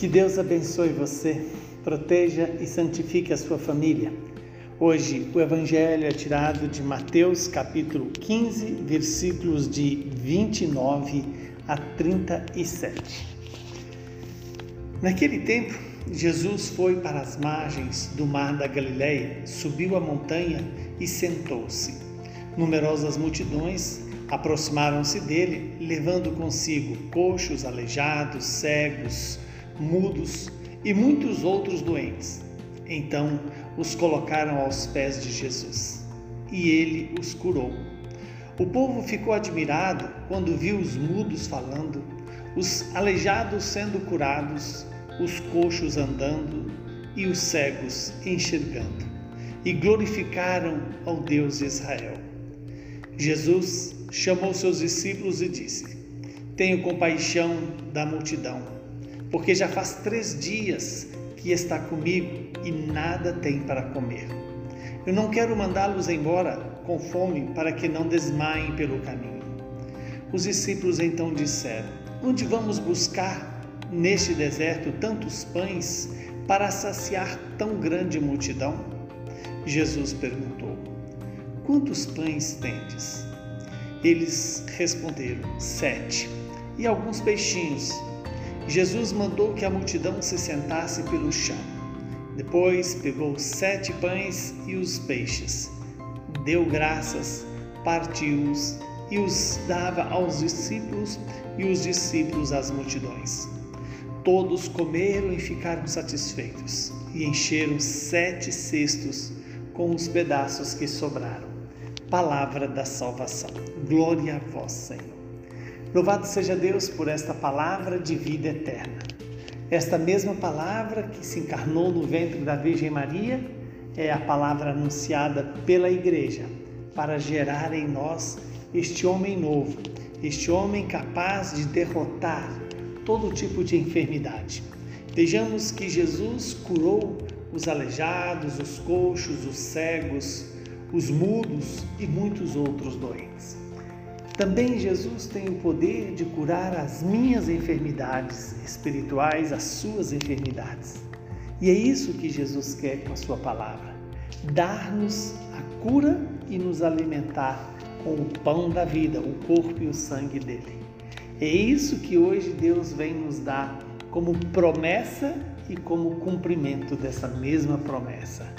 Que 0.00 0.08
Deus 0.08 0.38
abençoe 0.38 0.88
você, 0.94 1.44
proteja 1.84 2.56
e 2.58 2.66
santifique 2.66 3.34
a 3.34 3.36
sua 3.36 3.58
família. 3.58 4.10
Hoje 4.78 5.30
o 5.34 5.38
evangelho 5.38 6.06
é 6.06 6.10
tirado 6.10 6.66
de 6.68 6.82
Mateus 6.82 7.46
capítulo 7.46 8.06
15, 8.06 8.64
versículos 8.86 9.68
de 9.68 10.06
29 10.16 11.22
a 11.68 11.76
37. 11.76 13.26
Naquele 15.02 15.40
tempo, 15.40 15.78
Jesus 16.10 16.70
foi 16.70 16.96
para 17.00 17.20
as 17.20 17.36
margens 17.36 18.06
do 18.16 18.24
mar 18.24 18.56
da 18.56 18.66
Galileia, 18.66 19.42
subiu 19.44 19.96
a 19.96 20.00
montanha 20.00 20.64
e 20.98 21.06
sentou-se. 21.06 21.92
Numerosas 22.56 23.18
multidões 23.18 24.00
aproximaram-se 24.30 25.20
dele, 25.20 25.76
levando 25.78 26.30
consigo 26.30 26.96
coxos, 27.10 27.66
aleijados, 27.66 28.46
cegos, 28.46 29.38
mudos 29.80 30.50
e 30.84 30.92
muitos 30.92 31.42
outros 31.42 31.80
doentes. 31.80 32.42
Então 32.86 33.40
os 33.76 33.94
colocaram 33.94 34.58
aos 34.58 34.86
pés 34.86 35.22
de 35.22 35.30
Jesus 35.32 36.04
e 36.52 36.68
ele 36.68 37.14
os 37.18 37.34
curou. 37.34 37.72
O 38.58 38.66
povo 38.66 39.02
ficou 39.02 39.32
admirado 39.32 40.08
quando 40.28 40.56
viu 40.56 40.78
os 40.78 40.96
mudos 40.96 41.46
falando, 41.46 42.02
os 42.56 42.94
aleijados 42.94 43.64
sendo 43.64 44.04
curados, 44.06 44.84
os 45.18 45.40
coxos 45.52 45.96
andando 45.96 46.70
e 47.16 47.26
os 47.26 47.38
cegos 47.38 48.12
enxergando, 48.26 49.06
e 49.64 49.72
glorificaram 49.72 50.82
ao 51.06 51.22
Deus 51.22 51.58
de 51.58 51.66
Israel. 51.66 52.14
Jesus 53.16 53.94
chamou 54.10 54.52
seus 54.52 54.80
discípulos 54.80 55.40
e 55.40 55.48
disse: 55.48 55.96
Tenho 56.56 56.82
compaixão 56.82 57.56
da 57.92 58.04
multidão 58.04 58.79
porque 59.30 59.54
já 59.54 59.68
faz 59.68 59.94
três 60.02 60.38
dias 60.38 61.06
que 61.36 61.52
está 61.52 61.78
comigo 61.78 62.50
e 62.64 62.70
nada 62.70 63.32
tem 63.34 63.60
para 63.60 63.82
comer. 63.82 64.28
Eu 65.06 65.14
não 65.14 65.30
quero 65.30 65.56
mandá-los 65.56 66.08
embora 66.08 66.56
com 66.84 66.98
fome 66.98 67.50
para 67.54 67.72
que 67.72 67.88
não 67.88 68.06
desmaiem 68.06 68.76
pelo 68.76 69.00
caminho. 69.00 69.40
Os 70.32 70.42
discípulos 70.44 71.00
então 71.00 71.32
disseram: 71.32 71.88
Onde 72.22 72.44
vamos 72.44 72.78
buscar 72.78 73.64
neste 73.90 74.34
deserto 74.34 74.92
tantos 75.00 75.44
pães 75.44 76.10
para 76.46 76.70
saciar 76.70 77.38
tão 77.56 77.80
grande 77.80 78.20
multidão? 78.20 78.74
Jesus 79.64 80.12
perguntou: 80.12 80.76
Quantos 81.64 82.06
pães 82.06 82.54
tendes? 82.54 83.24
Eles 84.04 84.64
responderam: 84.76 85.58
Sete, 85.58 86.28
e 86.76 86.86
alguns 86.86 87.20
peixinhos. 87.20 87.90
Jesus 88.70 89.10
mandou 89.10 89.52
que 89.52 89.64
a 89.64 89.70
multidão 89.70 90.22
se 90.22 90.38
sentasse 90.38 91.02
pelo 91.02 91.32
chão. 91.32 91.58
Depois 92.36 92.94
pegou 92.94 93.36
sete 93.36 93.92
pães 93.94 94.54
e 94.64 94.76
os 94.76 94.96
peixes, 95.00 95.68
deu 96.44 96.64
graças, 96.64 97.44
partiu-os 97.84 98.78
e 99.10 99.18
os 99.18 99.58
dava 99.66 100.04
aos 100.04 100.38
discípulos 100.38 101.18
e 101.58 101.64
os 101.64 101.82
discípulos 101.82 102.52
às 102.52 102.70
multidões. 102.70 103.48
Todos 104.22 104.68
comeram 104.68 105.32
e 105.32 105.40
ficaram 105.40 105.84
satisfeitos 105.88 106.92
e 107.12 107.24
encheram 107.24 107.80
sete 107.80 108.52
cestos 108.52 109.32
com 109.74 109.92
os 109.92 110.06
pedaços 110.06 110.74
que 110.74 110.86
sobraram. 110.86 111.48
Palavra 112.08 112.68
da 112.68 112.84
salvação. 112.84 113.50
Glória 113.88 114.36
a 114.36 114.50
vós, 114.50 114.70
Senhor. 114.70 115.19
Louvado 115.92 116.24
seja 116.24 116.54
Deus 116.54 116.88
por 116.88 117.08
esta 117.08 117.34
palavra 117.34 117.98
de 117.98 118.14
vida 118.14 118.50
eterna. 118.50 118.98
Esta 119.72 119.98
mesma 119.98 120.34
palavra 120.34 121.02
que 121.02 121.26
se 121.26 121.40
encarnou 121.40 121.90
no 121.90 122.06
ventre 122.06 122.38
da 122.42 122.54
Virgem 122.54 122.90
Maria 122.90 123.40
é 123.96 124.12
a 124.12 124.20
palavra 124.20 124.70
anunciada 124.70 125.52
pela 125.66 125.90
Igreja 125.90 126.44
para 126.94 127.18
gerar 127.18 127.74
em 127.74 127.88
nós 127.88 128.38
este 128.72 129.04
homem 129.04 129.36
novo, 129.36 129.76
este 130.22 130.48
homem 130.48 130.86
capaz 130.86 131.56
de 131.56 131.64
derrotar 131.64 132.48
todo 133.04 133.34
tipo 133.34 133.64
de 133.64 133.76
enfermidade. 133.76 134.62
Vejamos 135.12 135.72
que 135.72 135.88
Jesus 135.88 136.54
curou 136.54 137.18
os 137.52 137.66
aleijados, 137.66 138.60
os 138.60 138.78
coxos, 138.78 139.44
os 139.44 139.56
cegos, 139.56 140.46
os 140.92 141.10
mudos 141.10 141.84
e 141.98 142.06
muitos 142.06 142.54
outros 142.54 142.94
doentes. 142.94 143.59
Também 144.40 144.78
Jesus 144.78 145.26
tem 145.26 145.50
o 145.50 145.56
poder 145.56 146.14
de 146.14 146.24
curar 146.24 146.74
as 146.74 147.02
minhas 147.02 147.46
enfermidades 147.46 148.54
espirituais, 148.64 149.52
as 149.52 149.62
suas 149.62 150.14
enfermidades. 150.14 151.04
E 151.60 151.68
é 151.68 151.74
isso 151.74 152.14
que 152.14 152.30
Jesus 152.30 152.74
quer 152.74 153.04
com 153.04 153.12
a 153.12 153.16
sua 153.16 153.36
palavra: 153.36 153.94
dar-nos 154.54 155.34
a 155.52 155.82
cura 155.82 156.26
e 156.48 156.58
nos 156.58 156.80
alimentar 156.80 157.70
com 158.02 158.14
o 158.14 158.24
pão 158.42 158.70
da 158.70 158.82
vida, 158.82 159.20
o 159.20 159.34
corpo 159.46 159.82
e 159.82 159.88
o 159.88 159.92
sangue 159.92 160.38
dele. 160.38 160.78
É 161.38 161.46
isso 161.46 161.98
que 161.98 162.16
hoje 162.16 162.48
Deus 162.48 162.94
vem 162.94 163.12
nos 163.12 163.40
dar 163.40 163.78
como 164.10 164.34
promessa 164.54 165.36
e 165.68 165.76
como 165.76 166.12
cumprimento 166.12 166.96
dessa 166.96 167.28
mesma 167.28 167.76
promessa. 167.76 168.50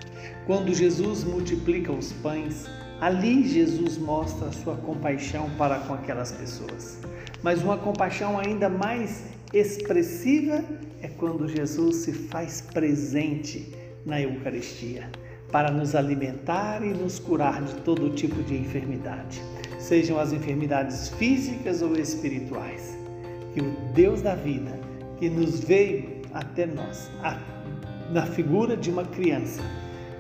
Quando 0.46 0.76
Jesus 0.76 1.24
multiplica 1.24 1.92
os 1.92 2.12
pães, 2.12 2.70
Ali 3.02 3.48
Jesus 3.48 3.98
mostra 3.98 4.50
a 4.50 4.52
sua 4.52 4.76
compaixão 4.76 5.50
para 5.58 5.80
com 5.80 5.94
aquelas 5.96 6.32
pessoas. 6.32 7.00
Mas 7.42 7.64
uma 7.64 7.76
compaixão 7.76 8.38
ainda 8.38 8.70
mais 8.70 9.24
expressiva 9.52 10.64
é 11.02 11.08
quando 11.08 11.48
Jesus 11.48 11.96
se 11.96 12.14
faz 12.14 12.62
presente 12.62 13.74
na 14.06 14.22
Eucaristia 14.22 15.10
para 15.52 15.72
nos 15.72 15.96
alimentar 15.96 16.84
e 16.84 16.94
nos 16.94 17.18
curar 17.18 17.64
de 17.64 17.74
todo 17.82 18.12
tipo 18.12 18.44
de 18.44 18.56
enfermidade, 18.56 19.42
sejam 19.80 20.20
as 20.20 20.32
enfermidades 20.32 21.10
físicas 21.10 21.82
ou 21.82 21.98
espirituais. 21.98 22.96
Que 23.56 23.62
o 23.62 23.72
Deus 23.96 24.22
da 24.22 24.36
vida, 24.36 24.80
que 25.18 25.28
nos 25.28 25.60
veio 25.60 26.22
até 26.34 26.68
nós, 26.68 27.10
a, 27.24 27.38
na 28.12 28.28
figura 28.28 28.78
de 28.78 28.92
uma 28.92 29.04
criança, 29.04 29.62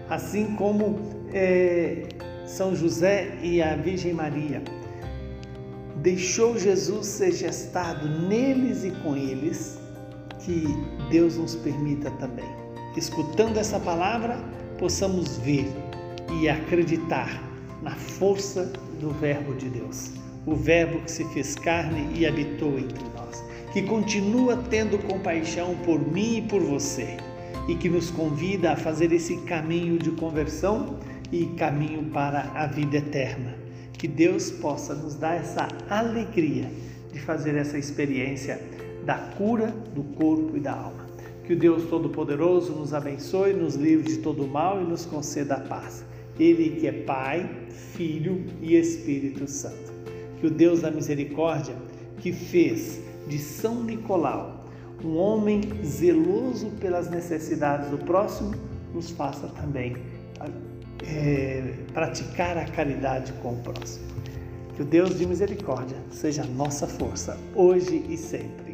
assim 0.09 0.55
como 0.55 0.99
é, 1.31 2.07
são 2.51 2.75
José 2.75 3.37
e 3.41 3.61
a 3.61 3.75
Virgem 3.75 4.13
Maria. 4.13 4.61
Deixou 5.97 6.57
Jesus 6.59 7.07
ser 7.07 7.31
gestado 7.31 8.07
neles 8.27 8.83
e 8.83 8.91
com 8.91 9.15
eles, 9.15 9.79
que 10.39 10.65
Deus 11.09 11.37
nos 11.37 11.55
permita 11.55 12.11
também. 12.11 12.49
Escutando 12.97 13.57
essa 13.57 13.79
palavra, 13.79 14.37
possamos 14.77 15.37
ver 15.37 15.65
e 16.41 16.49
acreditar 16.49 17.41
na 17.81 17.95
força 17.95 18.71
do 18.99 19.11
Verbo 19.11 19.53
de 19.55 19.69
Deus, 19.69 20.11
o 20.45 20.53
Verbo 20.53 20.99
que 21.01 21.11
se 21.11 21.23
fez 21.29 21.55
carne 21.55 22.09
e 22.13 22.25
habitou 22.25 22.77
entre 22.77 23.03
nós, 23.15 23.41
que 23.71 23.83
continua 23.83 24.57
tendo 24.69 24.97
compaixão 25.07 25.75
por 25.85 25.99
mim 25.99 26.39
e 26.39 26.41
por 26.41 26.61
você 26.61 27.17
e 27.67 27.75
que 27.75 27.87
nos 27.87 28.09
convida 28.09 28.71
a 28.71 28.75
fazer 28.75 29.11
esse 29.13 29.37
caminho 29.37 29.97
de 29.97 30.11
conversão 30.11 30.99
e 31.31 31.45
caminho 31.57 32.03
para 32.11 32.51
a 32.53 32.67
vida 32.67 32.97
eterna. 32.97 33.55
Que 33.93 34.07
Deus 34.07 34.51
possa 34.51 34.93
nos 34.93 35.15
dar 35.15 35.35
essa 35.35 35.67
alegria 35.89 36.69
de 37.11 37.19
fazer 37.19 37.55
essa 37.55 37.77
experiência 37.77 38.59
da 39.05 39.15
cura 39.15 39.67
do 39.93 40.03
corpo 40.03 40.57
e 40.57 40.59
da 40.59 40.73
alma. 40.73 41.05
Que 41.43 41.53
o 41.53 41.57
Deus 41.57 41.85
Todo-Poderoso 41.89 42.73
nos 42.73 42.93
abençoe, 42.93 43.53
nos 43.53 43.75
livre 43.75 44.11
de 44.11 44.17
todo 44.19 44.47
mal 44.47 44.81
e 44.81 44.85
nos 44.85 45.05
conceda 45.05 45.55
a 45.55 45.59
paz. 45.59 46.03
Ele 46.39 46.77
que 46.79 46.87
é 46.87 46.91
Pai, 46.91 47.49
Filho 47.93 48.45
e 48.61 48.75
Espírito 48.75 49.47
Santo. 49.47 49.91
Que 50.39 50.47
o 50.47 50.51
Deus 50.51 50.81
da 50.81 50.89
misericórdia, 50.89 51.75
que 52.19 52.31
fez 52.31 52.99
de 53.27 53.37
São 53.37 53.83
Nicolau 53.83 54.65
um 55.03 55.17
homem 55.17 55.61
zeloso 55.83 56.71
pelas 56.79 57.09
necessidades 57.09 57.89
do 57.89 57.97
próximo, 57.97 58.53
nos 58.93 59.09
faça 59.09 59.47
também 59.47 59.95
é, 61.03 61.73
praticar 61.93 62.57
a 62.57 62.65
caridade 62.65 63.33
com 63.41 63.53
o 63.53 63.57
próximo. 63.57 64.05
Que 64.75 64.81
o 64.81 64.85
Deus 64.85 65.17
de 65.17 65.25
misericórdia 65.25 65.97
seja 66.11 66.43
a 66.43 66.47
nossa 66.47 66.87
força, 66.87 67.37
hoje 67.55 68.05
e 68.09 68.17
sempre. 68.17 68.70